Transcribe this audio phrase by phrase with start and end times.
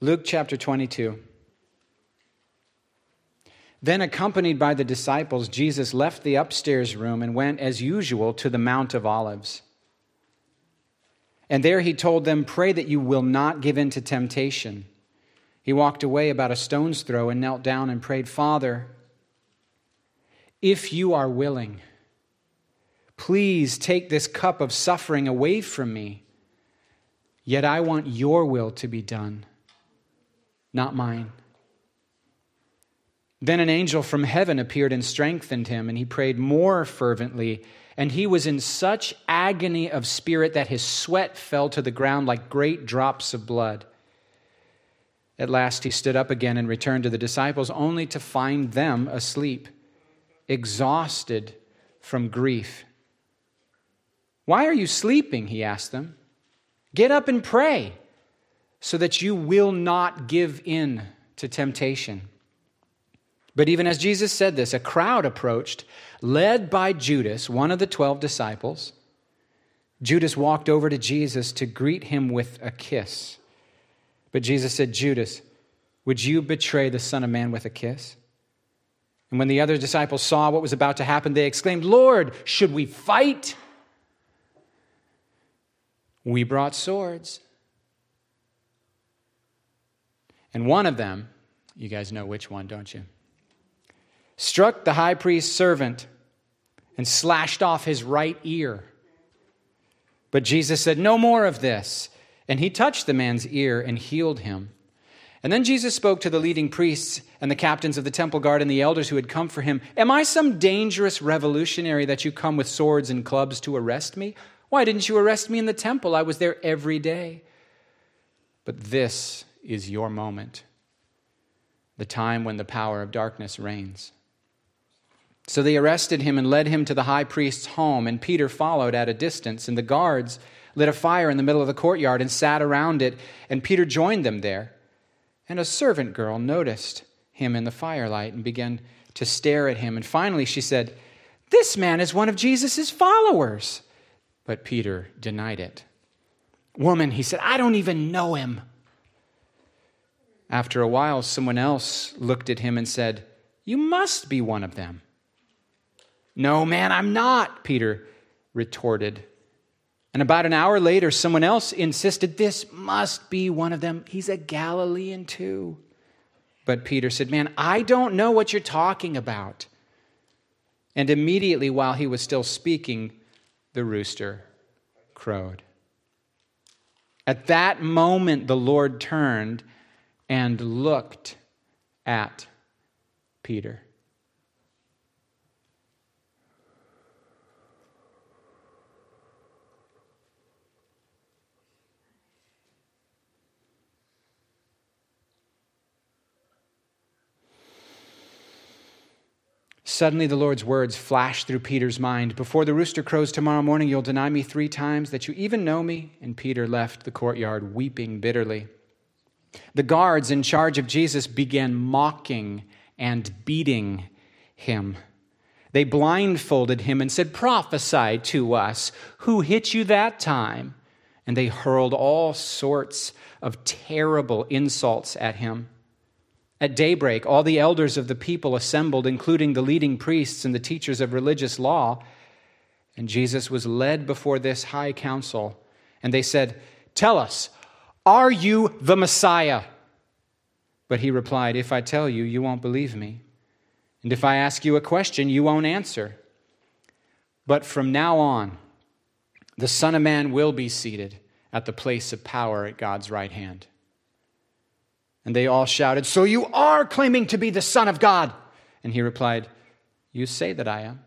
[0.00, 1.18] Luke chapter 22.
[3.82, 8.50] Then, accompanied by the disciples, Jesus left the upstairs room and went, as usual, to
[8.50, 9.62] the Mount of Olives.
[11.48, 14.86] And there he told them, Pray that you will not give in to temptation.
[15.62, 18.86] He walked away about a stone's throw and knelt down and prayed, Father,
[20.62, 21.80] if you are willing,
[23.16, 26.24] please take this cup of suffering away from me.
[27.44, 29.44] Yet I want your will to be done,
[30.72, 31.32] not mine.
[33.42, 37.64] Then an angel from heaven appeared and strengthened him, and he prayed more fervently.
[37.96, 42.26] And he was in such agony of spirit that his sweat fell to the ground
[42.26, 43.86] like great drops of blood.
[45.38, 49.08] At last he stood up again and returned to the disciples, only to find them
[49.08, 49.68] asleep,
[50.48, 51.54] exhausted
[52.00, 52.84] from grief.
[54.44, 55.46] Why are you sleeping?
[55.46, 56.16] He asked them.
[56.94, 57.94] Get up and pray
[58.80, 61.02] so that you will not give in
[61.36, 62.22] to temptation.
[63.54, 65.84] But even as Jesus said this, a crowd approached,
[66.22, 68.92] led by Judas, one of the twelve disciples.
[70.02, 73.36] Judas walked over to Jesus to greet him with a kiss.
[74.32, 75.42] But Jesus said, Judas,
[76.04, 78.16] would you betray the Son of Man with a kiss?
[79.30, 82.72] And when the other disciples saw what was about to happen, they exclaimed, Lord, should
[82.72, 83.56] we fight?
[86.24, 87.40] We brought swords.
[90.52, 91.28] And one of them,
[91.76, 93.04] you guys know which one, don't you?
[94.40, 96.06] struck the high priest's servant
[96.96, 98.82] and slashed off his right ear.
[100.30, 102.08] But Jesus said, No more of this.
[102.48, 104.70] And he touched the man's ear and healed him.
[105.42, 108.62] And then Jesus spoke to the leading priests and the captains of the temple guard
[108.62, 112.32] and the elders who had come for him Am I some dangerous revolutionary that you
[112.32, 114.34] come with swords and clubs to arrest me?
[114.70, 116.16] Why didn't you arrest me in the temple?
[116.16, 117.42] I was there every day.
[118.64, 120.64] But this is your moment,
[121.96, 124.12] the time when the power of darkness reigns.
[125.46, 128.94] So they arrested him and led him to the high priest's home, and Peter followed
[128.94, 129.66] at a distance.
[129.66, 130.38] And the guards
[130.74, 133.18] lit a fire in the middle of the courtyard and sat around it,
[133.48, 134.72] and Peter joined them there.
[135.48, 137.02] And a servant girl noticed
[137.32, 138.80] him in the firelight and began
[139.14, 139.96] to stare at him.
[139.96, 140.94] And finally she said,
[141.50, 143.82] This man is one of Jesus' followers.
[144.44, 145.84] But Peter denied it.
[146.76, 148.60] Woman, he said, I don't even know him.
[150.50, 153.24] After a while, someone else looked at him and said,
[153.64, 155.02] You must be one of them.
[156.34, 158.06] No, man, I'm not, Peter
[158.52, 159.24] retorted.
[160.12, 164.04] And about an hour later, someone else insisted, This must be one of them.
[164.08, 165.78] He's a Galilean too.
[166.64, 169.66] But Peter said, Man, I don't know what you're talking about.
[170.96, 173.12] And immediately, while he was still speaking,
[173.72, 174.44] the rooster
[175.14, 175.62] crowed.
[177.24, 179.62] At that moment, the Lord turned
[180.30, 181.36] and looked
[182.06, 182.46] at
[183.42, 183.82] Peter.
[199.82, 204.00] Suddenly, the Lord's words flashed through Peter's mind Before the rooster crows tomorrow morning, you'll
[204.00, 206.12] deny me three times that you even know me.
[206.22, 208.68] And Peter left the courtyard weeping bitterly.
[209.74, 212.64] The guards in charge of Jesus began mocking
[212.98, 214.04] and beating
[214.54, 214.96] him.
[215.72, 218.92] They blindfolded him and said, Prophesy to us.
[219.18, 220.74] Who hit you that time?
[221.26, 225.68] And they hurled all sorts of terrible insults at him.
[226.60, 230.58] At daybreak, all the elders of the people assembled, including the leading priests and the
[230.58, 232.02] teachers of religious law.
[232.96, 235.58] And Jesus was led before this high council.
[236.02, 236.60] And they said,
[236.94, 237.48] Tell us,
[238.16, 239.62] are you the Messiah?
[240.88, 243.22] But he replied, If I tell you, you won't believe me.
[244.02, 246.16] And if I ask you a question, you won't answer.
[247.46, 248.58] But from now on,
[249.56, 251.18] the Son of Man will be seated
[251.52, 253.66] at the place of power at God's right hand.
[255.24, 258.32] And they all shouted, So you are claiming to be the Son of God?
[258.82, 259.48] And he replied,
[260.12, 261.00] You say that I am.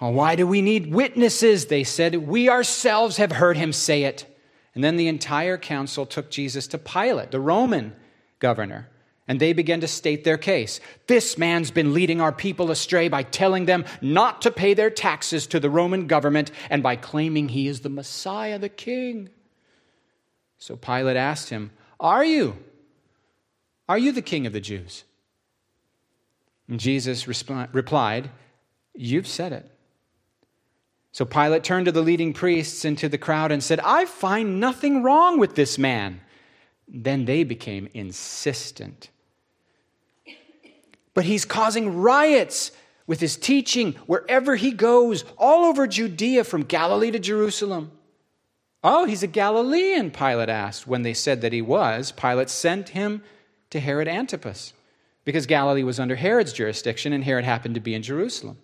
[0.00, 1.66] Oh, why do we need witnesses?
[1.66, 4.26] They said, We ourselves have heard him say it.
[4.74, 7.94] And then the entire council took Jesus to Pilate, the Roman
[8.38, 8.88] governor,
[9.28, 10.80] and they began to state their case.
[11.06, 15.46] This man's been leading our people astray by telling them not to pay their taxes
[15.48, 19.28] to the Roman government and by claiming he is the Messiah, the king.
[20.58, 21.70] So Pilate asked him,
[22.02, 22.56] are you?
[23.88, 25.04] Are you the king of the Jews?
[26.68, 28.30] And Jesus resp- replied,
[28.92, 29.70] You've said it.
[31.12, 34.58] So Pilate turned to the leading priests and to the crowd and said, I find
[34.58, 36.22] nothing wrong with this man.
[36.88, 39.10] Then they became insistent.
[41.12, 42.72] But he's causing riots
[43.06, 47.92] with his teaching wherever he goes, all over Judea, from Galilee to Jerusalem.
[48.82, 50.86] Oh, he's a Galilean, Pilate asked.
[50.86, 53.22] When they said that he was, Pilate sent him
[53.68, 54.72] to Herod Antipas,
[55.24, 58.56] because Galilee was under Herod's jurisdiction and Herod happened to be in Jerusalem.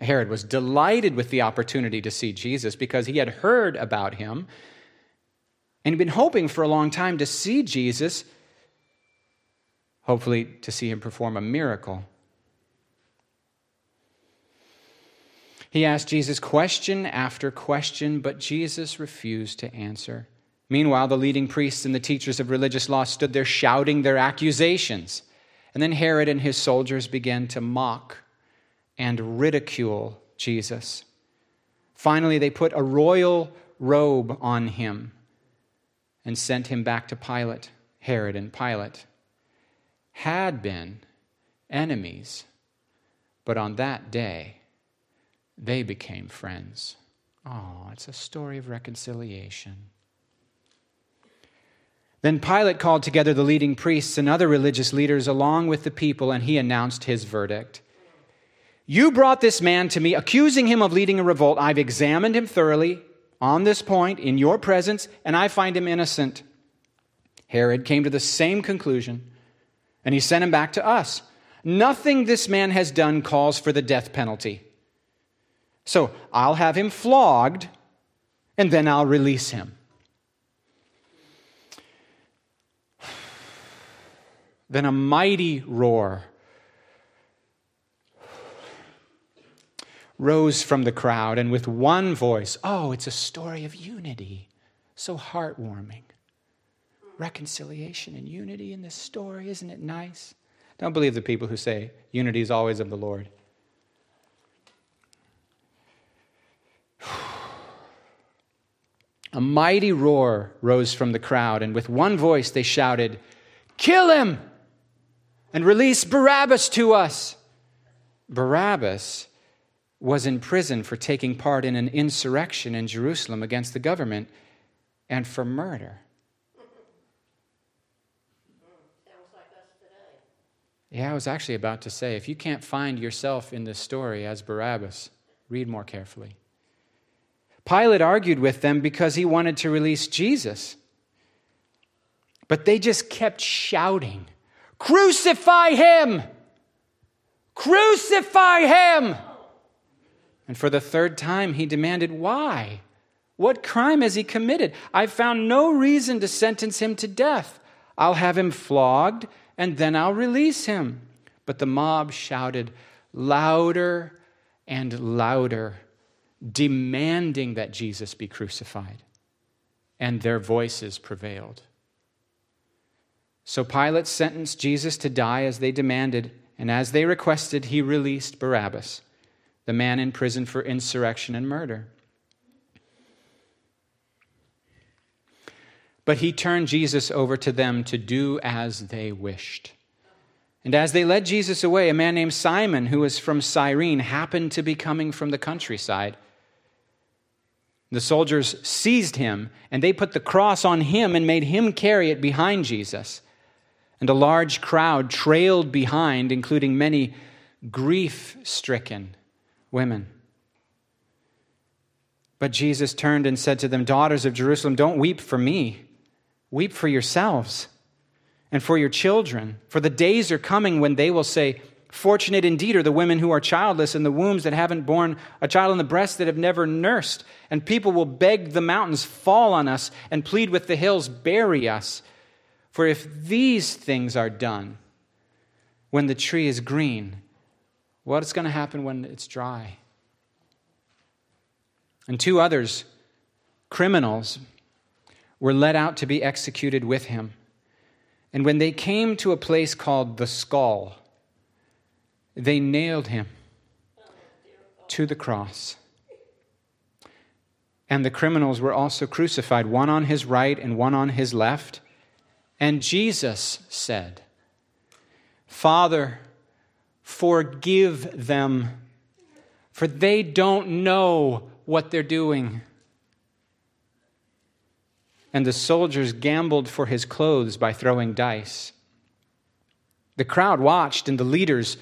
[0.00, 4.46] Herod was delighted with the opportunity to see Jesus because he had heard about him
[5.84, 8.24] and he'd been hoping for a long time to see Jesus,
[10.02, 12.04] hopefully, to see him perform a miracle.
[15.70, 20.26] He asked Jesus question after question, but Jesus refused to answer.
[20.68, 25.22] Meanwhile, the leading priests and the teachers of religious law stood there shouting their accusations.
[25.72, 28.18] And then Herod and his soldiers began to mock
[28.98, 31.04] and ridicule Jesus.
[31.94, 35.12] Finally, they put a royal robe on him
[36.24, 37.70] and sent him back to Pilate.
[38.00, 39.06] Herod and Pilate
[40.12, 41.00] had been
[41.68, 42.44] enemies,
[43.44, 44.56] but on that day
[45.56, 46.96] they became friends.
[47.46, 49.90] Oh, it's a story of reconciliation.
[52.22, 56.30] Then Pilate called together the leading priests and other religious leaders along with the people,
[56.32, 57.80] and he announced his verdict.
[58.92, 61.60] You brought this man to me, accusing him of leading a revolt.
[61.60, 63.00] I've examined him thoroughly
[63.40, 66.42] on this point in your presence, and I find him innocent.
[67.46, 69.30] Herod came to the same conclusion,
[70.04, 71.22] and he sent him back to us.
[71.62, 74.60] Nothing this man has done calls for the death penalty.
[75.84, 77.68] So I'll have him flogged,
[78.58, 79.78] and then I'll release him.
[84.68, 86.24] Then a mighty roar
[90.20, 94.50] rose from the crowd, and with one voice, oh, it's a story of unity.
[94.94, 96.02] So heartwarming.
[97.16, 100.34] Reconciliation and unity in this story, isn't it nice?
[100.76, 103.30] Don't believe the people who say unity is always of the Lord.
[109.32, 113.18] A mighty roar rose from the crowd, and with one voice they shouted,
[113.78, 114.38] Kill him
[115.54, 117.36] and release Barabbas to us.
[118.28, 119.28] Barabbas
[120.00, 124.28] was in prison for taking part in an insurrection in Jerusalem against the government
[125.10, 126.00] and for murder.
[130.90, 134.26] Yeah, I was actually about to say if you can't find yourself in this story
[134.26, 135.10] as Barabbas,
[135.48, 136.36] read more carefully.
[137.64, 140.76] Pilate argued with them because he wanted to release Jesus.
[142.48, 144.26] But they just kept shouting,
[144.78, 146.22] Crucify him!
[147.54, 149.14] Crucify him!
[150.50, 152.80] And for the third time, he demanded, Why?
[153.36, 154.72] What crime has he committed?
[154.92, 157.60] I've found no reason to sentence him to death.
[157.96, 161.02] I'll have him flogged, and then I'll release him.
[161.46, 162.72] But the mob shouted
[163.12, 164.18] louder
[164.66, 165.76] and louder,
[166.44, 169.04] demanding that Jesus be crucified.
[170.00, 171.62] And their voices prevailed.
[173.44, 178.40] So Pilate sentenced Jesus to die as they demanded, and as they requested, he released
[178.40, 179.02] Barabbas
[179.66, 181.86] the man in prison for insurrection and murder.
[186.04, 189.72] But he turned Jesus over to them to do as they wished.
[190.64, 194.52] And as they led Jesus away, a man named Simon, who was from Cyrene, happened
[194.52, 196.16] to be coming from the countryside.
[197.90, 202.10] The soldiers seized him, and they put the cross on him and made him carry
[202.10, 203.22] it behind Jesus.
[204.00, 207.14] And a large crowd trailed behind, including many
[207.70, 209.14] grief stricken
[209.70, 210.06] women.
[212.38, 215.84] But Jesus turned and said to them, Daughters of Jerusalem, don't weep for me.
[216.50, 217.68] Weep for yourselves
[218.50, 219.58] and for your children.
[219.68, 221.60] For the days are coming when they will say,
[221.90, 225.48] Fortunate indeed are the women who are childless and the wombs that haven't borne a
[225.48, 227.24] child and the breasts that have never nursed.
[227.50, 231.68] And people will beg the mountains, Fall on us, and plead with the hills, Bury
[231.68, 232.02] us.
[232.70, 234.78] For if these things are done
[235.90, 237.16] when the tree is green,
[238.04, 239.76] What's going to happen when it's dry?
[242.08, 242.84] And two others,
[243.68, 244.38] criminals,
[245.38, 247.32] were led out to be executed with him.
[248.32, 250.96] And when they came to a place called the skull,
[252.34, 253.26] they nailed him
[254.88, 255.76] to the cross.
[257.88, 261.80] And the criminals were also crucified, one on his right and one on his left.
[262.60, 264.22] And Jesus said,
[265.46, 266.20] Father,
[267.10, 268.68] Forgive them,
[269.72, 272.62] for they don't know what they're doing.
[275.32, 278.72] and the soldiers gambled for his clothes by throwing dice.
[280.16, 281.76] The crowd watched, and the leaders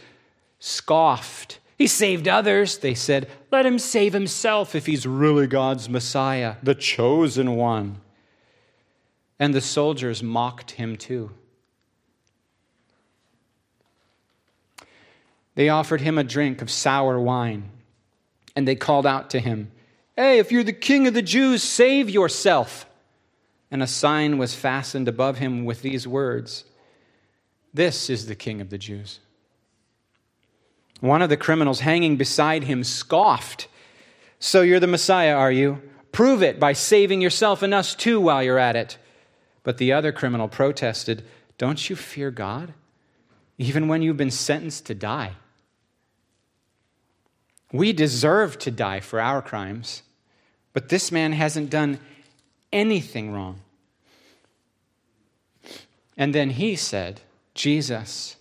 [0.58, 1.58] scoffed.
[1.76, 3.28] He saved others, they said.
[3.50, 8.00] Let him save himself if he's really God's Messiah, the chosen one.
[9.38, 11.30] And the soldiers mocked him too.
[15.58, 17.70] They offered him a drink of sour wine,
[18.54, 19.72] and they called out to him,
[20.14, 22.86] Hey, if you're the king of the Jews, save yourself
[23.70, 26.64] and a sign was fastened above him with these words
[27.74, 29.20] This is the King of the Jews.
[31.00, 33.68] One of the criminals hanging beside him scoffed.
[34.40, 35.82] So you're the Messiah, are you?
[36.10, 38.96] Prove it by saving yourself and us too while you're at it.
[39.62, 41.24] But the other criminal protested,
[41.56, 42.72] Don't you fear God,
[43.58, 45.32] even when you've been sentenced to die?
[47.72, 50.02] We deserve to die for our crimes,
[50.72, 51.98] but this man hasn't done
[52.72, 53.60] anything wrong.
[56.16, 57.20] And then he said,
[57.54, 58.36] Jesus,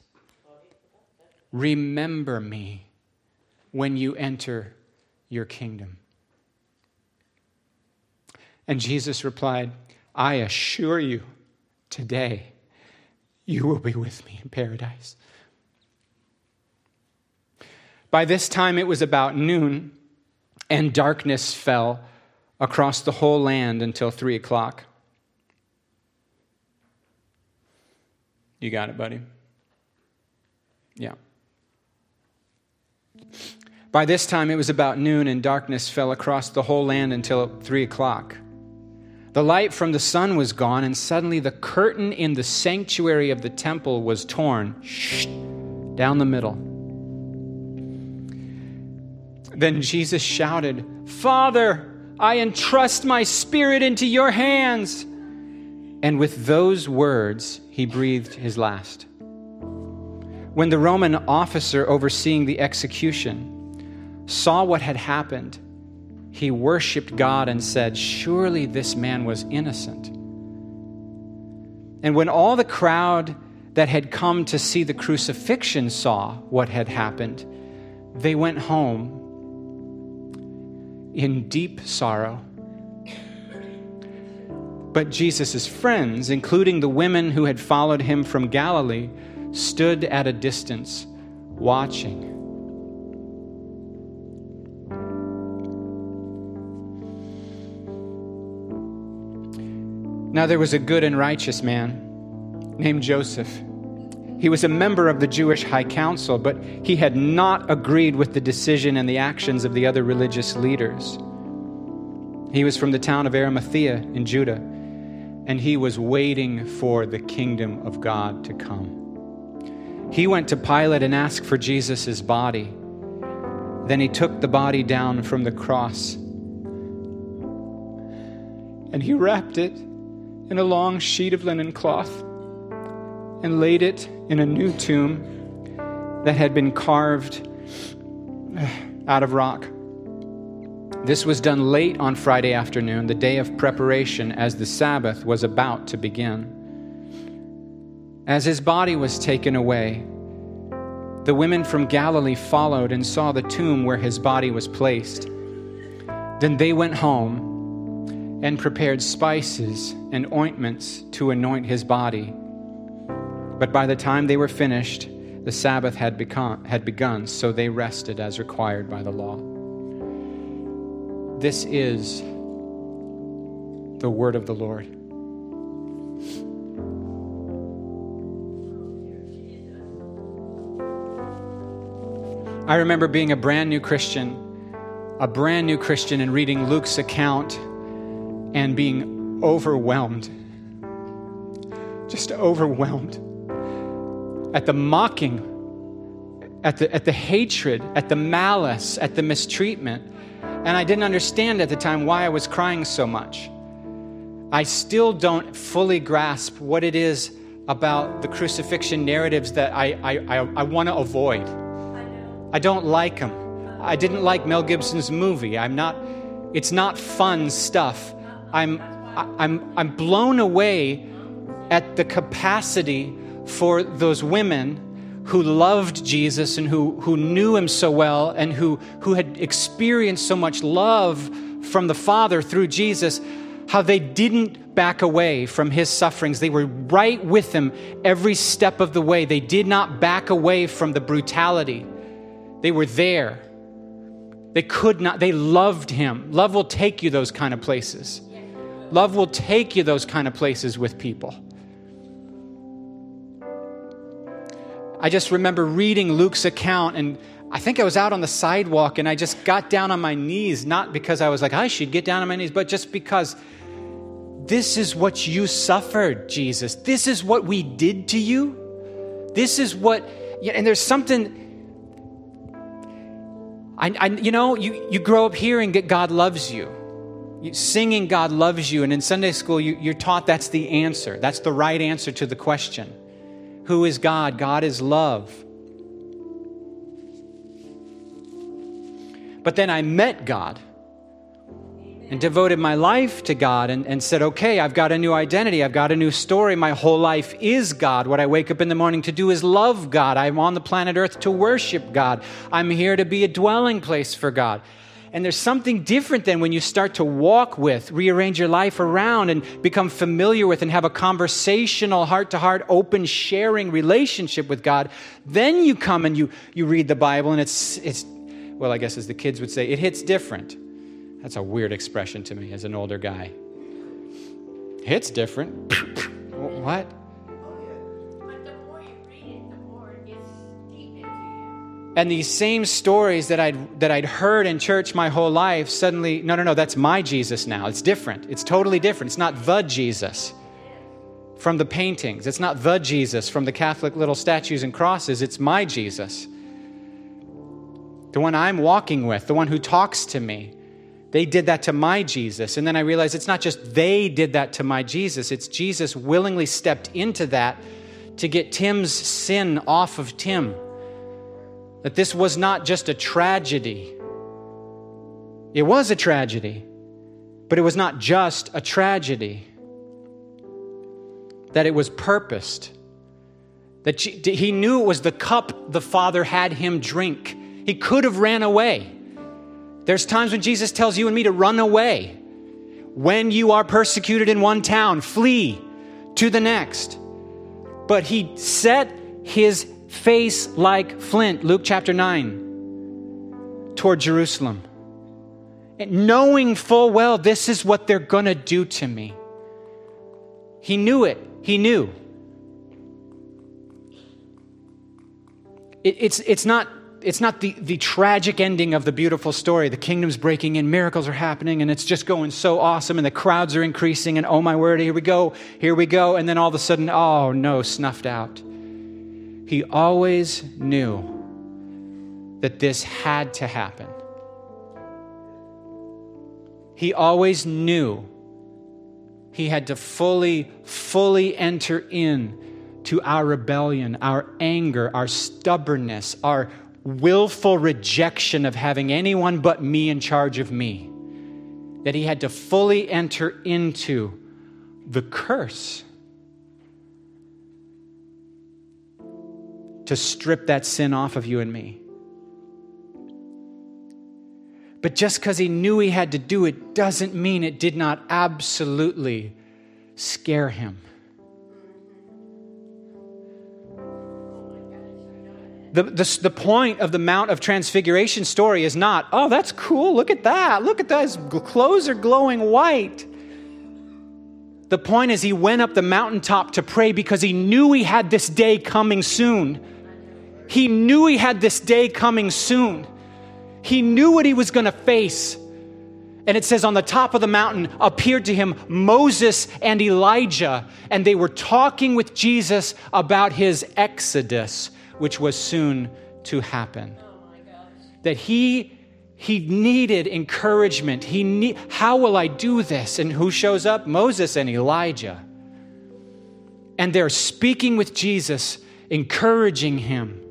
[1.51, 2.85] remember me
[3.71, 4.73] when you enter
[5.29, 5.97] your kingdom.
[8.67, 9.71] And Jesus replied,
[10.15, 11.23] I assure you,
[11.89, 12.53] today
[13.45, 15.15] you will be with me in paradise.
[18.09, 19.91] By this time it was about noon,
[20.69, 21.99] and darkness fell
[22.59, 24.83] across the whole land until three o'clock.
[28.59, 29.21] You got it, buddy?
[30.95, 31.13] Yeah.
[33.91, 37.47] By this time, it was about noon, and darkness fell across the whole land until
[37.61, 38.35] three o'clock.
[39.33, 43.41] The light from the sun was gone, and suddenly the curtain in the sanctuary of
[43.41, 44.81] the temple was torn
[45.95, 46.66] down the middle.
[49.57, 55.01] Then Jesus shouted, Father, I entrust my spirit into your hands.
[56.03, 59.07] And with those words, he breathed his last.
[60.53, 65.57] When the Roman officer overseeing the execution saw what had happened,
[66.29, 70.07] he worshiped God and said, Surely this man was innocent.
[72.03, 73.35] And when all the crowd
[73.73, 77.43] that had come to see the crucifixion saw what had happened,
[78.13, 79.16] they went home
[81.17, 82.39] in deep sorrow.
[84.93, 89.09] But Jesus' friends, including the women who had followed him from Galilee,
[89.51, 91.07] stood at a distance
[91.49, 92.33] watching.
[100.33, 103.49] Now there was a good and righteous man named Joseph
[104.39, 108.33] he was a member of the Jewish High Council, but he had not agreed with
[108.33, 111.17] the decision and the actions of the other religious leaders.
[112.53, 114.61] He was from the town of Arimathea in Judah,
[115.47, 120.09] and he was waiting for the kingdom of God to come.
[120.11, 122.73] He went to Pilate and asked for Jesus' body.
[123.87, 126.17] Then he took the body down from the cross
[128.93, 132.23] and he wrapped it in a long sheet of linen cloth
[133.43, 135.23] and laid it in a new tomb
[136.25, 137.47] that had been carved
[138.57, 138.67] uh,
[139.07, 139.65] out of rock.
[141.05, 145.43] This was done late on Friday afternoon, the day of preparation, as the Sabbath was
[145.43, 146.53] about to begin.
[148.27, 150.03] As his body was taken away,
[151.23, 155.29] the women from Galilee followed and saw the tomb where his body was placed.
[156.39, 162.33] Then they went home and prepared spices and ointments to anoint his body.
[163.59, 165.09] But by the time they were finished,
[165.43, 169.37] the Sabbath had, become, had begun, so they rested as required by the law.
[171.39, 172.19] This is
[173.99, 174.85] the word of the Lord.
[182.69, 184.35] I remember being a brand new Christian,
[185.19, 187.57] a brand new Christian, and reading Luke's account
[188.55, 190.29] and being overwhelmed.
[192.07, 193.26] Just overwhelmed
[194.53, 195.39] at the mocking,
[196.63, 200.03] at the, at the hatred, at the malice, at the mistreatment.
[200.41, 203.49] And I didn't understand at the time why I was crying so much.
[204.51, 207.31] I still don't fully grasp what it is
[207.67, 211.45] about the crucifixion narratives that I, I, I, I want to avoid.
[212.53, 213.31] I don't like them.
[213.81, 215.57] I didn't like Mel Gibson's movie.
[215.57, 215.97] I'm not,
[216.53, 218.13] it's not fun stuff.
[218.53, 218.81] I'm,
[219.37, 221.05] I'm, I'm blown away
[221.69, 223.13] at the capacity
[223.47, 228.77] for those women who loved Jesus and who, who knew him so well and who,
[229.01, 231.29] who had experienced so much love
[231.65, 233.19] from the Father through Jesus.
[233.67, 236.39] how they didn't back away from his sufferings.
[236.39, 237.73] They were right with him
[238.03, 239.25] every step of the way.
[239.25, 241.85] They did not back away from the brutality.
[242.61, 243.39] They were there.
[244.53, 246.31] They could not, they loved him.
[246.31, 248.21] Love will take you those kind of places.
[248.91, 251.35] Love will take you those kind of places with people.
[254.99, 257.17] I just remember reading Luke's account, and
[257.51, 260.15] I think I was out on the sidewalk and I just got down on my
[260.15, 262.91] knees, not because I was like, I should get down on my knees, but just
[262.91, 263.35] because
[264.45, 266.75] this is what you suffered, Jesus.
[266.75, 269.31] This is what we did to you.
[269.33, 270.03] This is what,
[270.43, 271.43] and there's something.
[273.77, 276.69] I, I, you know, you, you grow up hearing that God loves you.
[277.43, 278.83] you singing God loves you.
[278.83, 281.19] And in Sunday school, you, you're taught that's the answer.
[281.19, 282.91] That's the right answer to the question
[283.67, 284.37] Who is God?
[284.37, 285.31] God is love.
[289.43, 290.59] But then I met God
[292.09, 295.63] and devoted my life to God and, and said, okay, I've got a new identity.
[295.63, 296.55] I've got a new story.
[296.55, 298.07] My whole life is God.
[298.07, 300.15] What I wake up in the morning to do is love God.
[300.15, 302.23] I'm on the planet Earth to worship God.
[302.51, 304.61] I'm here to be a dwelling place for God.
[305.13, 309.29] And there's something different than when you start to walk with, rearrange your life around,
[309.29, 314.63] and become familiar with and have a conversational, heart to heart, open, sharing relationship with
[314.63, 314.89] God.
[315.25, 318.05] Then you come and you, you read the Bible, and it's, it's,
[318.53, 320.57] well, I guess as the kids would say, it hits different.
[321.21, 323.31] That's a weird expression to me as an older guy.
[324.83, 325.73] It's different.
[326.33, 326.91] what?
[331.97, 336.21] And these same stories that I'd, that I'd heard in church my whole life suddenly,
[336.21, 337.65] no, no, no, that's my Jesus now.
[337.65, 338.29] It's different.
[338.29, 339.09] It's totally different.
[339.09, 340.31] It's not the Jesus
[341.39, 342.27] from the paintings.
[342.27, 345.23] It's not the Jesus from the Catholic little statues and crosses.
[345.23, 346.27] It's my Jesus.
[348.11, 350.53] The one I'm walking with, the one who talks to me,
[351.09, 352.57] they did that to my Jesus.
[352.57, 355.95] And then I realized it's not just they did that to my Jesus, it's Jesus
[355.95, 357.59] willingly stepped into that
[358.17, 360.53] to get Tim's sin off of Tim.
[361.83, 363.93] That this was not just a tragedy.
[365.53, 366.65] It was a tragedy,
[367.49, 369.47] but it was not just a tragedy.
[371.53, 372.71] That it was purposed.
[373.83, 377.37] That he knew it was the cup the Father had him drink.
[377.65, 378.91] He could have ran away.
[379.85, 382.17] There's times when Jesus tells you and me to run away.
[382.93, 385.61] When you are persecuted in one town, flee
[386.15, 386.99] to the next.
[387.87, 388.91] But he set
[389.23, 394.63] his face like flint, Luke chapter 9, toward Jerusalem.
[395.79, 399.13] And knowing full well this is what they're going to do to me.
[400.61, 401.17] He knew it.
[401.41, 401.89] He knew.
[405.83, 406.67] It, it's, it's not
[407.01, 409.69] it's not the, the tragic ending of the beautiful story.
[409.69, 413.11] The kingdom's breaking in, miracles are happening, and it's just going so awesome, and the
[413.11, 416.15] crowds are increasing, and oh my word, here we go, here we go.
[416.15, 418.41] And then all of a sudden, oh no, snuffed out.
[419.47, 423.87] He always knew that this had to happen.
[426.75, 428.05] He always knew
[429.31, 436.51] he had to fully, fully enter in to our rebellion, our anger, our stubbornness, our
[436.83, 440.89] willful rejection of having anyone but me in charge of me,
[441.83, 444.11] that he had to fully enter into
[444.89, 445.85] the curse
[449.87, 451.81] to strip that sin off of you and me.
[454.81, 458.03] But just because he knew he had to do it doesn't mean it did not
[458.09, 459.35] absolutely
[459.95, 460.77] scare him.
[465.73, 469.95] The, the, the, point of the Mount of Transfiguration story is not, oh, that's cool,
[469.95, 473.05] look at that, look at his clothes are glowing white.
[474.69, 478.09] The point is, he went up the mountaintop to pray because he knew he had
[478.09, 479.63] this day coming soon.
[480.47, 482.87] He knew he had this day coming soon.
[483.61, 485.37] He knew what he was going to face.
[486.25, 490.67] And it says, on the top of the mountain appeared to him Moses and Elijah,
[490.91, 495.89] and they were talking with Jesus about his exodus which was soon
[496.23, 496.97] to happen.
[498.03, 498.73] that he
[499.19, 501.03] he needed encouragement.
[501.03, 502.99] He need, how will I do this?
[502.99, 503.87] And who shows up?
[503.87, 505.23] Moses and Elijah.
[506.77, 508.59] And they're speaking with Jesus,
[508.91, 510.21] encouraging him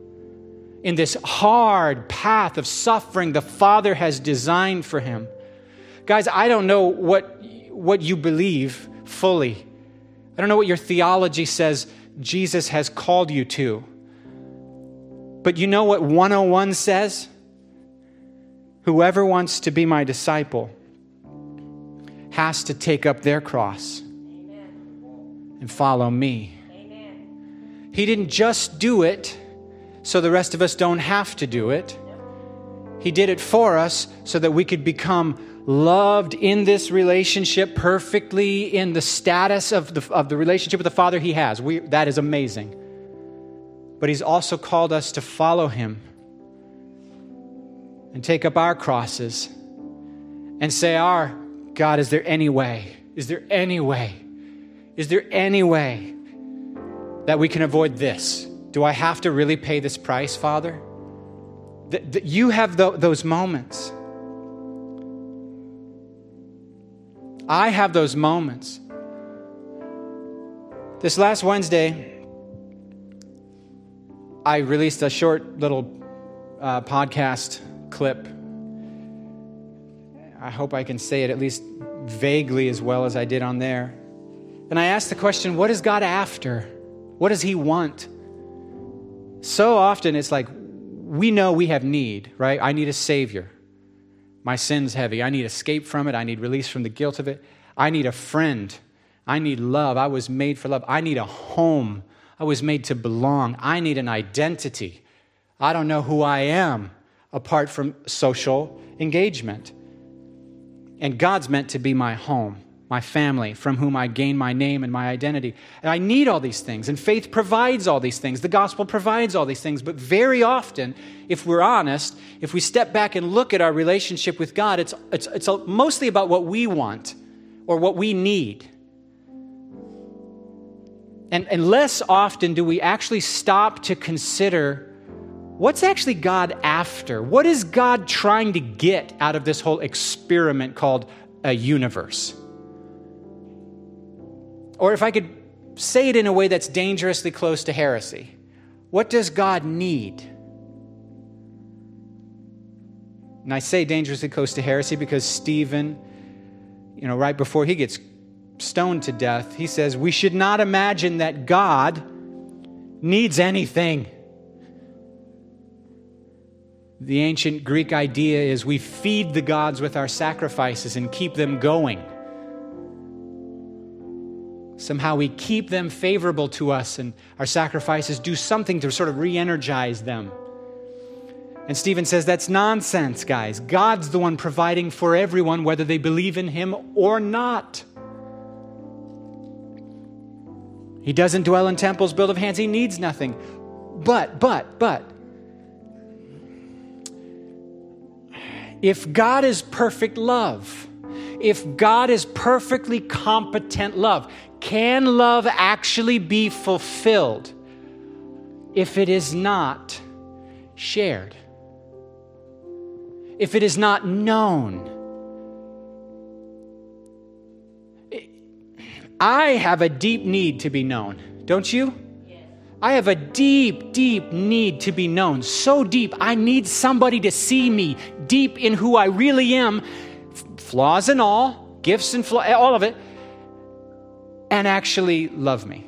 [0.82, 5.26] in this hard path of suffering the Father has designed for him.
[6.06, 9.66] Guys, I don't know what, what you believe fully.
[10.36, 11.86] I don't know what your theology says
[12.20, 13.84] Jesus has called you to.
[15.42, 17.28] But you know what 101 says?
[18.82, 20.70] Whoever wants to be my disciple
[22.30, 24.00] has to take up their cross
[25.60, 26.52] and follow me.
[27.92, 29.38] He didn't just do it
[30.06, 31.98] so the rest of us don't have to do it.
[33.00, 38.72] He did it for us so that we could become loved in this relationship perfectly
[38.72, 41.60] in the status of the, of the relationship with the Father He has.
[41.60, 42.72] We, that is amazing.
[43.98, 46.00] But He's also called us to follow Him
[48.14, 49.48] and take up our crosses
[50.60, 51.36] and say, Our
[51.74, 52.96] God, is there any way?
[53.16, 54.14] Is there any way?
[54.94, 56.14] Is there any way
[57.26, 58.46] that we can avoid this?
[58.76, 60.78] Do I have to really pay this price, Father?
[61.88, 63.90] That, you have those moments.
[67.48, 68.78] I have those moments.
[71.00, 72.22] This last Wednesday,
[74.44, 75.90] I released a short little
[76.60, 78.28] uh, podcast clip.
[80.38, 81.62] I hope I can say it at least
[82.04, 83.94] vaguely as well as I did on there.
[84.68, 86.68] And I asked the question what is God after?
[87.16, 88.08] What does He want?
[89.46, 92.58] So often it's like we know we have need, right?
[92.60, 93.48] I need a Savior.
[94.42, 95.22] My sin's heavy.
[95.22, 96.16] I need escape from it.
[96.16, 97.44] I need release from the guilt of it.
[97.76, 98.76] I need a friend.
[99.24, 99.96] I need love.
[99.96, 100.84] I was made for love.
[100.88, 102.02] I need a home.
[102.40, 103.54] I was made to belong.
[103.60, 105.04] I need an identity.
[105.60, 106.90] I don't know who I am
[107.32, 109.70] apart from social engagement.
[110.98, 114.84] And God's meant to be my home my family, from whom I gain my name
[114.84, 115.54] and my identity.
[115.82, 118.42] And I need all these things, and faith provides all these things.
[118.42, 119.82] The gospel provides all these things.
[119.82, 120.94] But very often,
[121.28, 124.94] if we're honest, if we step back and look at our relationship with God, it's,
[125.12, 127.14] it's, it's mostly about what we want
[127.66, 128.68] or what we need.
[131.32, 134.94] And, and less often do we actually stop to consider
[135.58, 137.20] what's actually God after?
[137.20, 141.10] What is God trying to get out of this whole experiment called
[141.42, 142.32] a universe?
[144.78, 145.28] Or if I could
[145.76, 148.34] say it in a way that's dangerously close to heresy,
[148.90, 150.22] what does God need?
[153.44, 155.98] And I say dangerously close to heresy because Stephen,
[156.96, 157.98] you know, right before he gets
[158.58, 162.02] stoned to death, he says, We should not imagine that God
[163.02, 164.06] needs anything.
[167.00, 171.60] The ancient Greek idea is we feed the gods with our sacrifices and keep them
[171.60, 172.02] going.
[174.76, 179.18] Somehow we keep them favorable to us, and our sacrifices do something to sort of
[179.18, 180.30] re energize them.
[181.68, 183.60] And Stephen says that's nonsense, guys.
[183.60, 187.82] God's the one providing for everyone, whether they believe in Him or not.
[191.02, 193.34] He doesn't dwell in temples built of hands, He needs nothing.
[194.04, 195.10] But, but, but,
[198.82, 200.86] if God is perfect love,
[201.40, 204.30] if God is perfectly competent love,
[204.66, 207.52] can love actually be fulfilled
[208.74, 210.00] if it is not
[210.74, 211.36] shared?
[213.38, 214.90] If it is not known?
[219.20, 221.94] I have a deep need to be known, don't you?
[222.82, 225.44] I have a deep, deep need to be known.
[225.44, 229.80] So deep, I need somebody to see me deep in who I really am,
[230.56, 232.96] flaws and all, gifts and flaws, all of it,
[234.50, 235.86] and actually love me.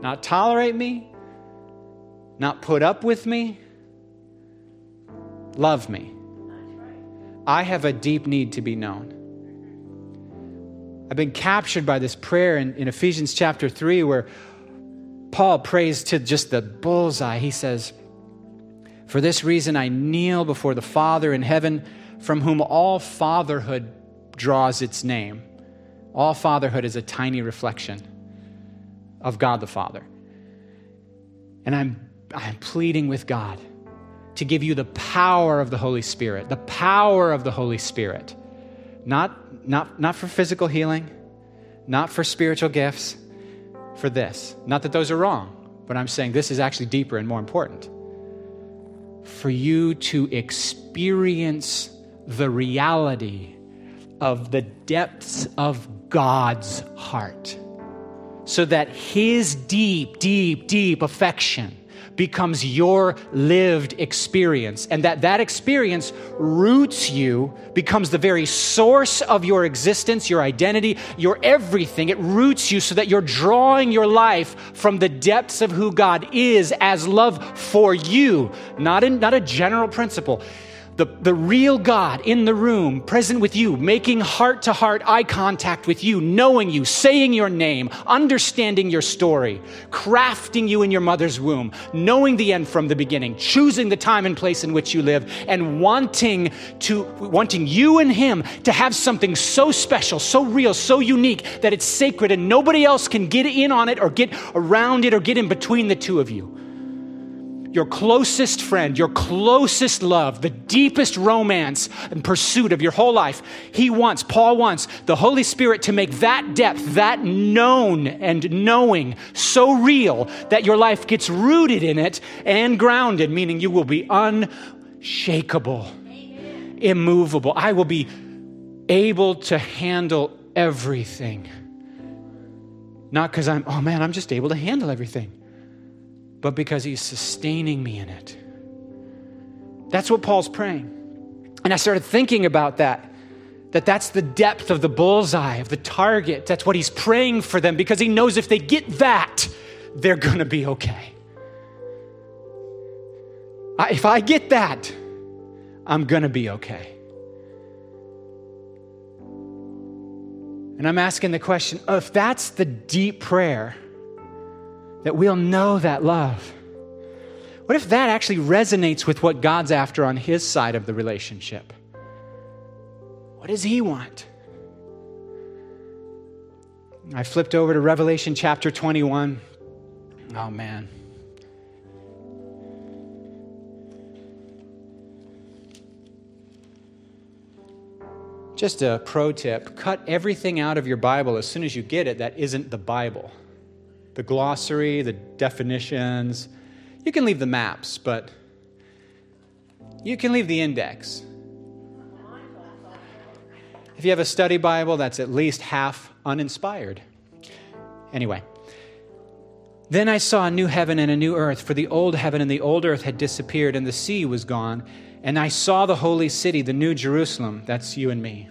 [0.00, 1.10] Not tolerate me,
[2.38, 3.58] not put up with me,
[5.56, 6.12] love me.
[7.46, 9.16] I have a deep need to be known.
[11.10, 14.28] I've been captured by this prayer in, in Ephesians chapter 3 where
[15.32, 17.38] Paul prays to just the bullseye.
[17.38, 17.92] He says,
[19.06, 21.84] For this reason I kneel before the Father in heaven,
[22.20, 23.92] from whom all fatherhood
[24.36, 25.42] draws its name.
[26.14, 28.02] All fatherhood is a tiny reflection
[29.20, 30.04] of God the Father.
[31.64, 33.60] And I'm, I'm pleading with God
[34.36, 38.34] to give you the power of the Holy Spirit, the power of the Holy Spirit.
[39.04, 41.10] Not, not, not for physical healing,
[41.86, 43.16] not for spiritual gifts,
[43.96, 44.54] for this.
[44.66, 47.88] Not that those are wrong, but I'm saying this is actually deeper and more important.
[49.26, 51.90] For you to experience
[52.26, 53.54] the reality
[54.20, 57.56] of the depths of God's heart
[58.44, 61.76] so that His deep, deep, deep affection
[62.16, 69.42] becomes your lived experience and that that experience roots you becomes the very source of
[69.42, 72.10] your existence your identity your everything.
[72.10, 76.28] It roots you so that you're drawing your life from the depths of who god
[76.34, 80.42] is as love for you not in not a general principle
[81.00, 85.22] the, the real God in the room, present with you, making heart to heart eye
[85.22, 91.00] contact with you, knowing you, saying your name, understanding your story, crafting you in your
[91.00, 94.92] mother's womb, knowing the end from the beginning, choosing the time and place in which
[94.92, 100.44] you live, and wanting to wanting you and him to have something so special, so
[100.44, 104.10] real, so unique that it's sacred and nobody else can get in on it or
[104.10, 106.60] get around it or get in between the two of you
[107.72, 113.42] your closest friend, your closest love, the deepest romance and pursuit of your whole life.
[113.72, 119.16] He wants, Paul wants, the Holy Spirit to make that depth, that known and knowing
[119.34, 124.06] so real that your life gets rooted in it and grounded, meaning you will be
[124.10, 126.78] unshakable, Amen.
[126.80, 127.52] immovable.
[127.54, 128.08] I will be
[128.88, 131.48] able to handle everything.
[133.12, 135.39] Not because I'm, oh man, I'm just able to handle everything
[136.40, 138.36] but because He's sustaining me in it.
[139.90, 140.96] That's what Paul's praying.
[141.64, 143.06] And I started thinking about that.
[143.72, 146.46] That that's the depth of the bullseye, of the target.
[146.46, 149.48] That's what he's praying for them because he knows if they get that,
[149.94, 151.12] they're to be okay.
[153.78, 154.92] I, if I get that,
[155.86, 156.96] I'm to be okay.
[160.78, 163.76] And I'm asking the question oh, if that's the deep prayer,
[165.02, 166.52] that we'll know that love.
[167.66, 171.72] What if that actually resonates with what God's after on his side of the relationship?
[173.36, 174.26] What does he want?
[177.14, 179.40] I flipped over to Revelation chapter 21.
[180.36, 180.88] Oh, man.
[188.54, 192.06] Just a pro tip cut everything out of your Bible as soon as you get
[192.06, 193.32] it that isn't the Bible
[194.14, 196.48] the glossary, the definitions.
[197.04, 198.30] You can leave the maps, but
[200.04, 201.22] you can leave the index.
[203.96, 207.02] If you have a study Bible, that's at least half uninspired.
[208.12, 208.42] Anyway,
[209.90, 212.50] then I saw a new heaven and a new earth, for the old heaven and
[212.50, 214.84] the old earth had disappeared, and the sea was gone.
[215.22, 218.48] And I saw the holy city, the new Jerusalem, that's you and me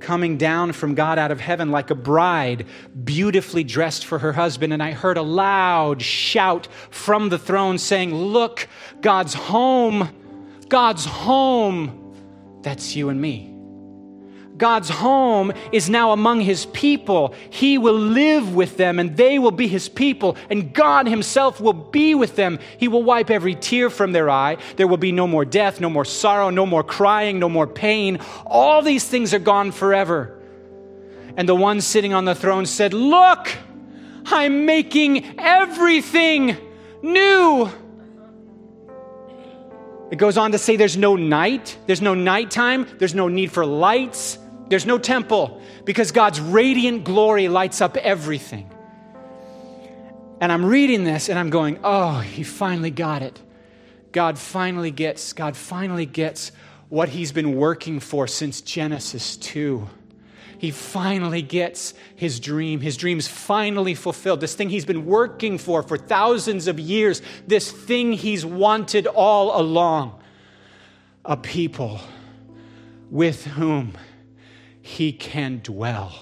[0.00, 2.66] coming down from God out of heaven like a bride
[3.04, 4.72] beautifully dressed for her husband.
[4.72, 8.68] And I heard a loud shout from the throne saying, Look,
[9.00, 10.08] God's home,
[10.68, 12.14] God's home.
[12.62, 13.57] That's you and me.
[14.58, 17.32] God's home is now among his people.
[17.48, 21.72] He will live with them and they will be his people, and God himself will
[21.72, 22.58] be with them.
[22.76, 24.56] He will wipe every tear from their eye.
[24.76, 28.18] There will be no more death, no more sorrow, no more crying, no more pain.
[28.44, 30.34] All these things are gone forever.
[31.36, 33.48] And the one sitting on the throne said, Look,
[34.26, 36.56] I'm making everything
[37.00, 37.70] new.
[40.10, 43.64] It goes on to say there's no night, there's no nighttime, there's no need for
[43.64, 44.38] lights,
[44.68, 48.70] there's no temple because God's radiant glory lights up everything.
[50.40, 53.40] And I'm reading this and I'm going, oh, he finally got it.
[54.12, 56.52] God finally gets, God finally gets
[56.88, 59.88] what he's been working for since Genesis 2.
[60.58, 62.80] He finally gets his dream.
[62.80, 64.40] His dream's finally fulfilled.
[64.40, 69.60] This thing he's been working for for thousands of years, this thing he's wanted all
[69.60, 70.20] along.
[71.24, 72.00] A people
[73.10, 73.96] with whom
[74.88, 76.14] he can dwell.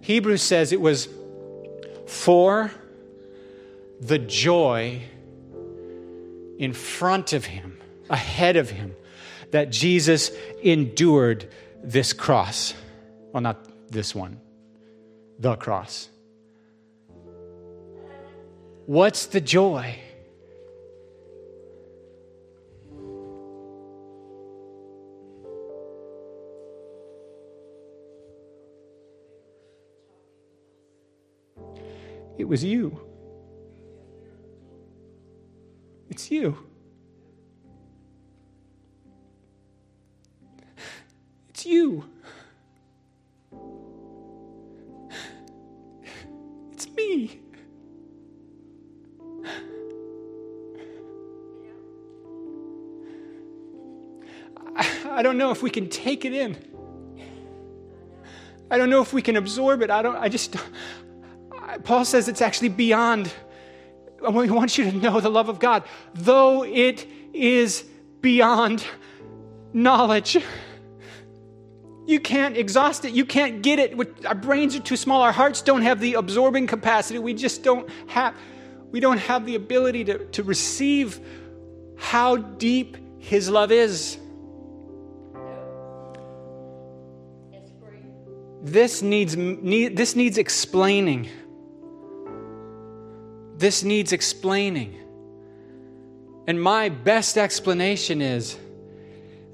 [0.00, 1.08] Hebrews says it was
[2.08, 2.72] for
[4.00, 5.02] the joy
[6.58, 7.78] in front of him,
[8.10, 8.96] ahead of him,
[9.52, 11.48] that Jesus endured
[11.84, 12.74] this cross.
[13.32, 14.40] Well, not this one,
[15.38, 16.08] the cross.
[18.86, 19.96] What's the joy?
[32.38, 33.00] It was you.
[36.08, 36.56] It's you.
[41.48, 42.04] It's you.
[46.72, 47.40] It's me.
[55.10, 56.56] I don't know if we can take it in.
[58.70, 59.90] I don't know if we can absorb it.
[59.90, 60.56] I don't I just
[61.88, 63.32] Paul says it's actually beyond.
[64.20, 67.82] We want you to know the love of God, though it is
[68.20, 68.84] beyond
[69.72, 70.36] knowledge.
[72.06, 73.14] You can't exhaust it.
[73.14, 74.26] You can't get it.
[74.26, 75.22] Our brains are too small.
[75.22, 77.20] Our hearts don't have the absorbing capacity.
[77.20, 78.34] We just don't have,
[78.90, 81.18] we don't have the ability to, to receive
[81.96, 84.18] how deep His love is.
[88.60, 91.30] This needs, need, this needs explaining.
[93.58, 94.94] This needs explaining.
[96.46, 98.56] And my best explanation is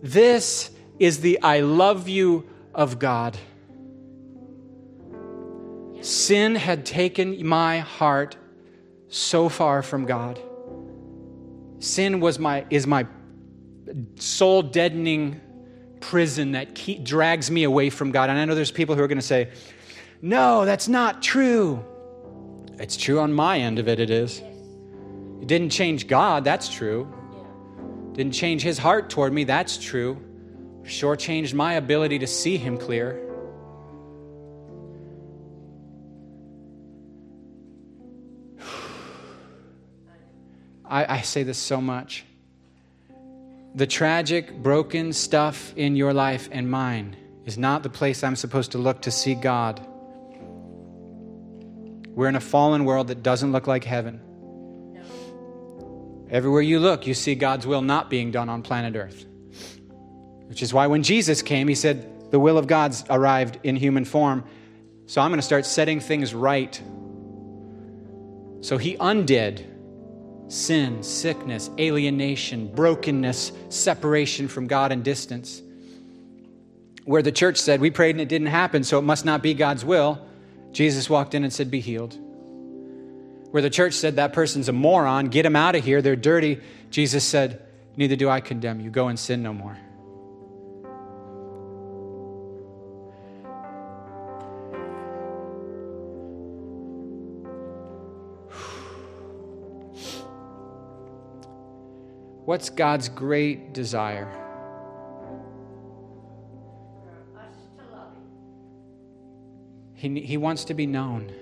[0.02, 3.36] this is the I love you of God.
[6.02, 8.36] Sin had taken my heart
[9.08, 10.38] so far from God.
[11.78, 13.06] Sin was my, is my
[14.16, 15.40] soul deadening
[16.00, 18.28] prison that keep, drags me away from God.
[18.28, 19.50] And I know there's people who are going to say,
[20.20, 21.82] no, that's not true.
[22.78, 24.42] It's true on my end of it, it is.
[25.40, 27.12] It didn't change God, that's true.
[28.12, 30.18] Didn't change his heart toward me, that's true.
[30.84, 33.20] Sure changed my ability to see him clear.
[40.84, 42.24] I, I say this so much.
[43.74, 48.72] The tragic, broken stuff in your life and mine is not the place I'm supposed
[48.72, 49.84] to look to see God.
[52.14, 54.20] We're in a fallen world that doesn't look like heaven.
[56.30, 59.26] Everywhere you look, you see God's will not being done on planet Earth.
[60.46, 64.04] Which is why when Jesus came, he said, The will of God's arrived in human
[64.04, 64.44] form.
[65.06, 66.80] So I'm going to start setting things right.
[68.62, 69.66] So he undid
[70.48, 75.62] sin, sickness, alienation, brokenness, separation from God, and distance.
[77.04, 79.54] Where the church said, We prayed and it didn't happen, so it must not be
[79.54, 80.26] God's will,
[80.74, 82.18] Jesus walked in and said, Be healed.
[83.52, 86.60] Where the church said, That person's a moron, get him out of here, they're dirty,
[86.90, 87.62] Jesus said,
[87.96, 89.78] Neither do I condemn you, go and sin no more.
[102.44, 104.43] What's God's great desire?
[110.04, 111.32] He, he wants to be known.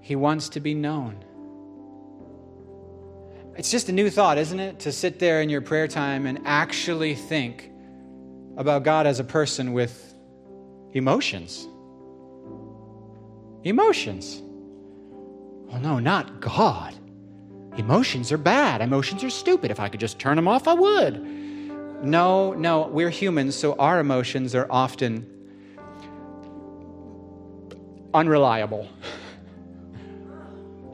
[0.00, 1.22] He wants to be known.
[3.54, 4.78] It's just a new thought, isn't it?
[4.80, 7.70] To sit there in your prayer time and actually think
[8.56, 10.14] about God as a person with
[10.94, 11.68] emotions.
[13.64, 14.40] Emotions.
[15.70, 16.94] Oh, no, not God.
[17.76, 18.80] Emotions are bad.
[18.80, 19.70] Emotions are stupid.
[19.70, 21.22] If I could just turn them off, I would.
[22.02, 25.33] No, no, we're humans, so our emotions are often
[28.14, 28.88] unreliable.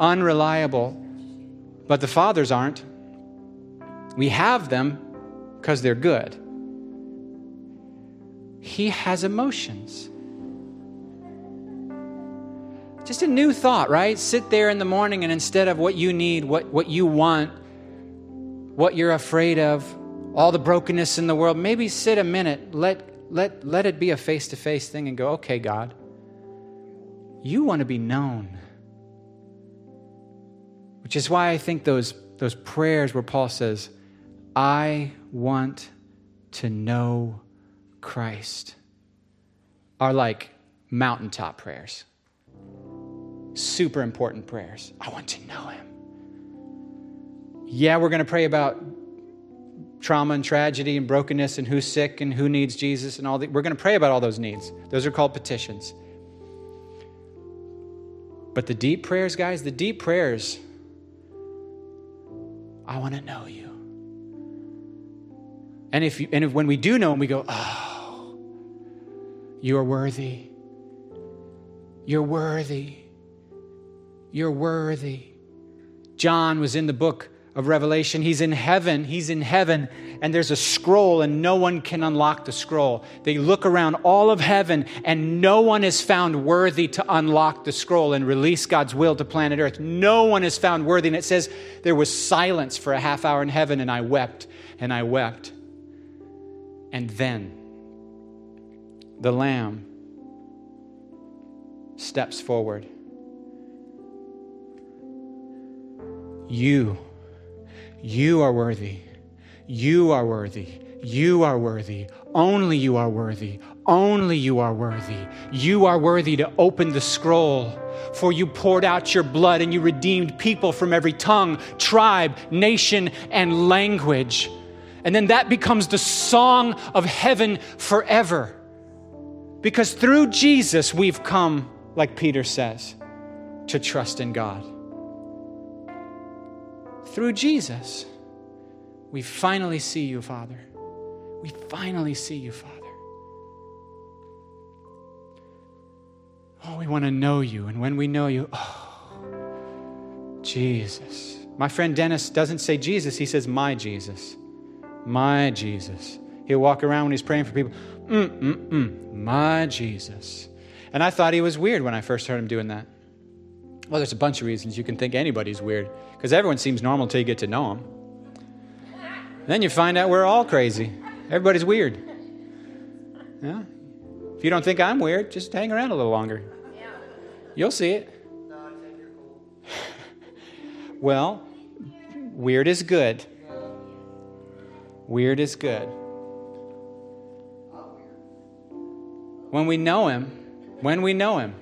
[0.01, 0.97] unreliable.
[1.87, 2.83] But the Father's aren't.
[4.17, 4.99] We have them
[5.61, 6.37] because they're good.
[8.61, 10.09] He has emotions.
[13.05, 14.19] Just a new thought, right?
[14.19, 17.51] Sit there in the morning and instead of what you need, what, what you want,
[18.77, 19.85] what you're afraid of,
[20.35, 24.11] all the brokenness in the world, maybe sit a minute, let, let, let it be
[24.11, 25.95] a face to face thing and go, okay, God,
[27.43, 28.59] you want to be known.
[31.03, 33.91] Which is why I think those, those prayers where Paul says,
[34.55, 35.89] I want
[36.53, 37.41] to know
[38.01, 38.75] Christ,
[39.99, 40.51] are like
[40.91, 42.05] mountaintop prayers
[43.55, 44.93] super important prayers.
[45.01, 45.87] I want to know Him.
[47.67, 48.83] Yeah, we're going to pray about
[50.01, 53.53] trauma and tragedy and brokenness and who's sick and who needs Jesus and all that.
[53.53, 54.73] We're going to pray about all those needs.
[54.89, 55.95] Those are called petitions.
[58.55, 60.59] But the deep prayers, guys, the deep prayers,
[62.87, 63.69] I want to know you.
[65.93, 68.39] And if, you, and if when we do know him, we go, oh,
[69.61, 70.49] you are worthy.
[72.07, 72.97] You're worthy.
[74.33, 75.27] You're worthy.
[76.17, 78.23] John was in the book of Revelation.
[78.23, 79.05] He's in heaven.
[79.05, 79.89] He's in heaven,
[80.23, 83.05] and there's a scroll, and no one can unlock the scroll.
[83.25, 87.73] They look around all of heaven, and no one is found worthy to unlock the
[87.73, 89.81] scroll and release God's will to planet Earth.
[89.81, 91.09] No one is found worthy.
[91.09, 91.51] And it says,
[91.83, 94.47] There was silence for a half hour in heaven, and I wept,
[94.79, 95.53] and I wept.
[96.93, 97.57] And then
[99.21, 99.87] the Lamb
[101.97, 102.87] steps forward
[106.51, 106.99] You,
[108.03, 109.01] you are worthy.
[109.67, 110.67] You are worthy.
[111.03, 112.09] You are worthy.
[112.35, 113.59] Only you are worthy.
[113.87, 115.27] Only you are worthy.
[115.53, 117.79] You are worthy to open the scroll.
[118.15, 123.11] For you poured out your blood and you redeemed people from every tongue, tribe, nation,
[123.31, 124.51] and language.
[125.05, 128.55] And then that becomes the song of heaven forever.
[129.61, 132.95] Because through Jesus, we've come, like Peter says,
[133.69, 134.70] to trust in God
[137.21, 138.07] through Jesus.
[139.11, 140.59] We finally see you, Father.
[141.43, 142.75] We finally see you, Father.
[146.65, 147.67] Oh, we want to know you.
[147.67, 151.37] And when we know you, oh, Jesus.
[151.59, 154.35] My friend Dennis doesn't say Jesus, he says, My Jesus.
[155.05, 156.19] My Jesus.
[156.47, 157.73] He'll walk around when he's praying for people,
[158.07, 160.49] mm, mm, mm, my Jesus.
[160.91, 162.87] And I thought he was weird when I first heard him doing that.
[163.91, 167.05] Well, there's a bunch of reasons you can think anybody's weird, because everyone seems normal
[167.05, 167.85] until you get to know them.
[169.49, 170.93] Then you find out we're all crazy.
[171.27, 171.99] Everybody's weird.
[173.43, 173.65] Yeah?
[174.37, 176.45] If you don't think I'm weird, just hang around a little longer.
[177.57, 178.15] You'll see it.
[181.01, 181.43] well,
[182.35, 183.25] weird is good.
[185.09, 185.89] Weird is good.
[189.51, 190.27] When we know Him,
[190.81, 191.55] when we know Him,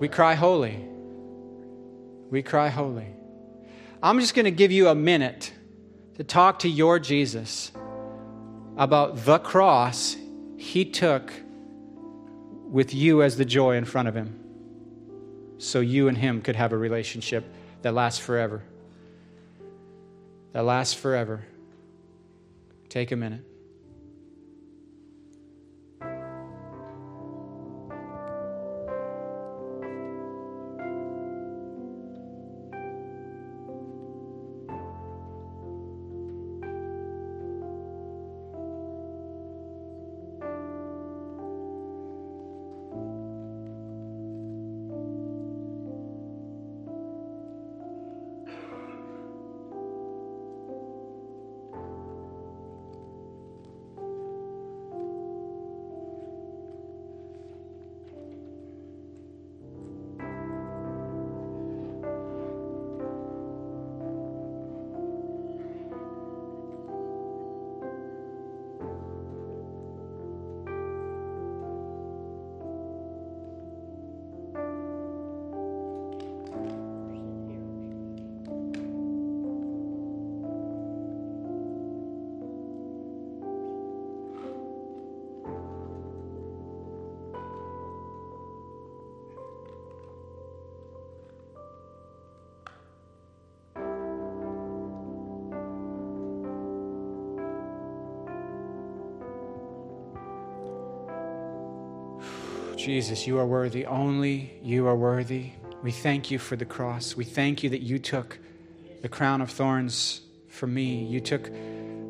[0.00, 0.76] we cry holy.
[2.30, 3.06] We cry holy.
[4.02, 5.52] I'm just going to give you a minute
[6.16, 7.70] to talk to your Jesus
[8.78, 10.16] about the cross
[10.56, 11.32] he took
[12.70, 14.38] with you as the joy in front of him
[15.58, 17.44] so you and him could have a relationship
[17.82, 18.62] that lasts forever.
[20.52, 21.44] That lasts forever.
[22.88, 23.49] Take a minute.
[102.80, 103.84] Jesus, you are worthy.
[103.84, 105.50] Only you are worthy.
[105.82, 107.14] We thank you for the cross.
[107.14, 108.38] We thank you that you took
[109.02, 111.04] the crown of thorns for me.
[111.04, 111.50] You took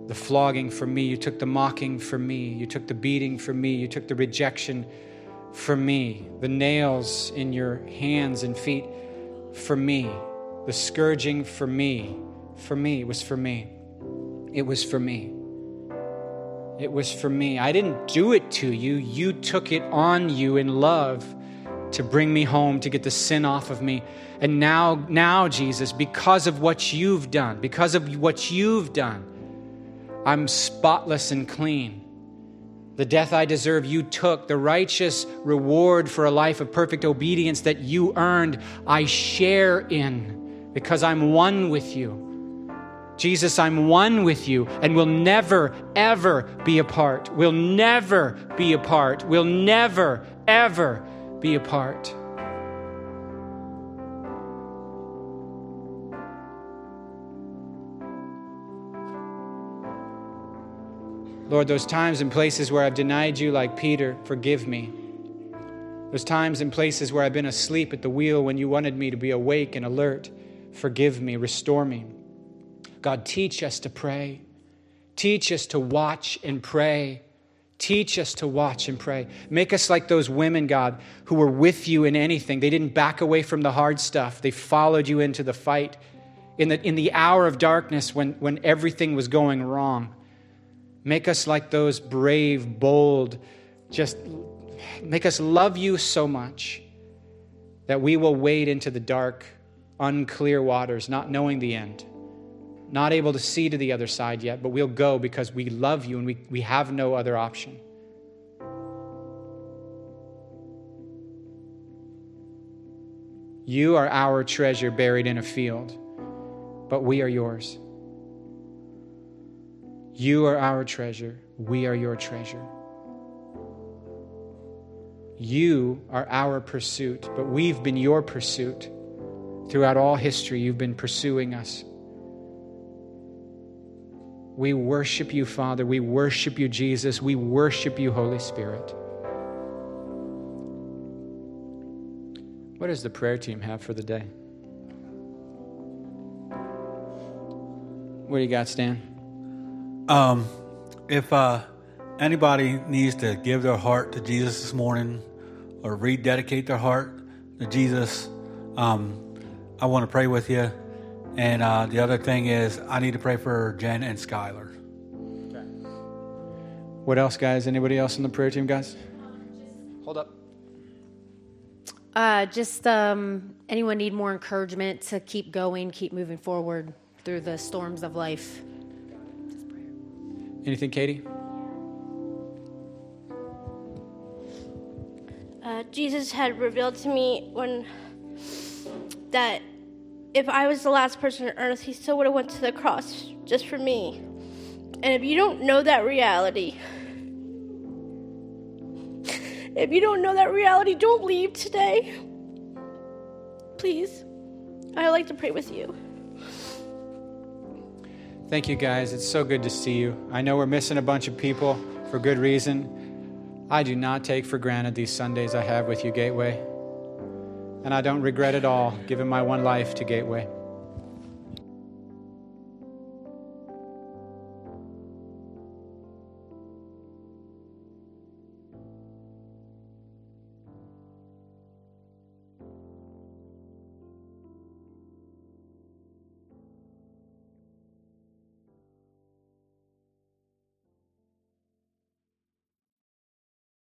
[0.06, 1.06] the flogging for me.
[1.06, 2.50] You took the mocking for me.
[2.50, 3.74] You took the beating for me.
[3.74, 4.86] You took the rejection
[5.52, 6.28] for me.
[6.40, 8.84] The nails in your hands and feet
[9.52, 10.08] for me.
[10.66, 12.14] The scourging for me.
[12.58, 13.00] For me.
[13.00, 13.72] It was for me.
[14.52, 15.39] It was for me.
[16.80, 17.58] It was for me.
[17.58, 18.94] I didn't do it to you.
[18.94, 21.22] You took it on you in love
[21.92, 24.02] to bring me home, to get the sin off of me.
[24.40, 29.26] And now, now, Jesus, because of what you've done, because of what you've done,
[30.24, 32.02] I'm spotless and clean.
[32.96, 34.48] The death I deserve, you took.
[34.48, 40.70] The righteous reward for a life of perfect obedience that you earned, I share in
[40.72, 42.29] because I'm one with you.
[43.20, 47.30] Jesus, I'm one with you and we'll never, ever be apart.
[47.34, 49.26] We'll never be apart.
[49.26, 51.04] We'll never, ever
[51.38, 52.14] be apart.
[61.50, 64.94] Lord, those times and places where I've denied you, like Peter, forgive me.
[66.10, 69.10] Those times and places where I've been asleep at the wheel when you wanted me
[69.10, 70.30] to be awake and alert,
[70.72, 72.06] forgive me, restore me.
[73.02, 74.42] God, teach us to pray.
[75.16, 77.22] Teach us to watch and pray.
[77.78, 79.26] Teach us to watch and pray.
[79.48, 82.60] Make us like those women, God, who were with you in anything.
[82.60, 85.96] They didn't back away from the hard stuff, they followed you into the fight.
[86.58, 90.14] In the, in the hour of darkness when, when everything was going wrong,
[91.04, 93.38] make us like those brave, bold,
[93.90, 94.18] just
[95.02, 96.82] make us love you so much
[97.86, 99.46] that we will wade into the dark,
[99.98, 102.04] unclear waters, not knowing the end
[102.92, 106.04] not able to see to the other side yet, but we'll go because we love
[106.04, 107.78] you and we, we have no other option.
[113.66, 115.96] You are our treasure buried in a field,
[116.88, 117.78] but we are yours.
[120.14, 122.62] You are our treasure, we are your treasure.
[125.38, 128.90] You are our pursuit, but we've been your pursuit.
[129.70, 131.84] Throughout all history, you've been pursuing us.
[134.56, 135.86] We worship you, Father.
[135.86, 137.22] We worship you, Jesus.
[137.22, 138.94] We worship you, Holy Spirit.
[142.78, 144.24] What does the prayer team have for the day?
[148.26, 150.06] What do you got, Stan?
[150.08, 150.46] Um,
[151.08, 151.62] if uh,
[152.18, 155.22] anybody needs to give their heart to Jesus this morning
[155.82, 157.20] or rededicate their heart
[157.58, 158.28] to Jesus,
[158.76, 159.36] um,
[159.80, 160.72] I want to pray with you.
[161.36, 164.76] And uh, the other thing is, I need to pray for Jen and Skylar.
[167.04, 167.66] What else, guys?
[167.66, 168.94] Anybody else on the prayer team, guys?
[170.04, 170.34] Hold up.
[172.14, 176.92] Uh, just um, anyone need more encouragement to keep going, keep moving forward
[177.24, 178.60] through the storms of life.
[180.66, 181.22] Anything, Katie?
[185.62, 187.86] Uh, Jesus had revealed to me when
[189.30, 189.62] that
[190.34, 192.72] if I was the last person on earth, he still would have went to the
[192.72, 194.20] cross just for me.
[195.02, 196.76] And if you don't know that reality,
[199.24, 202.14] if you don't know that reality, don't leave today.
[203.78, 204.24] Please.
[204.96, 205.94] I'd like to pray with you.
[208.48, 209.12] Thank you, guys.
[209.12, 210.16] It's so good to see you.
[210.32, 211.78] I know we're missing a bunch of people
[212.10, 213.66] for good reason.
[213.70, 216.69] I do not take for granted these Sundays I have with you, Gateway.
[217.84, 220.46] And I don't regret at all giving my one life to Gateway.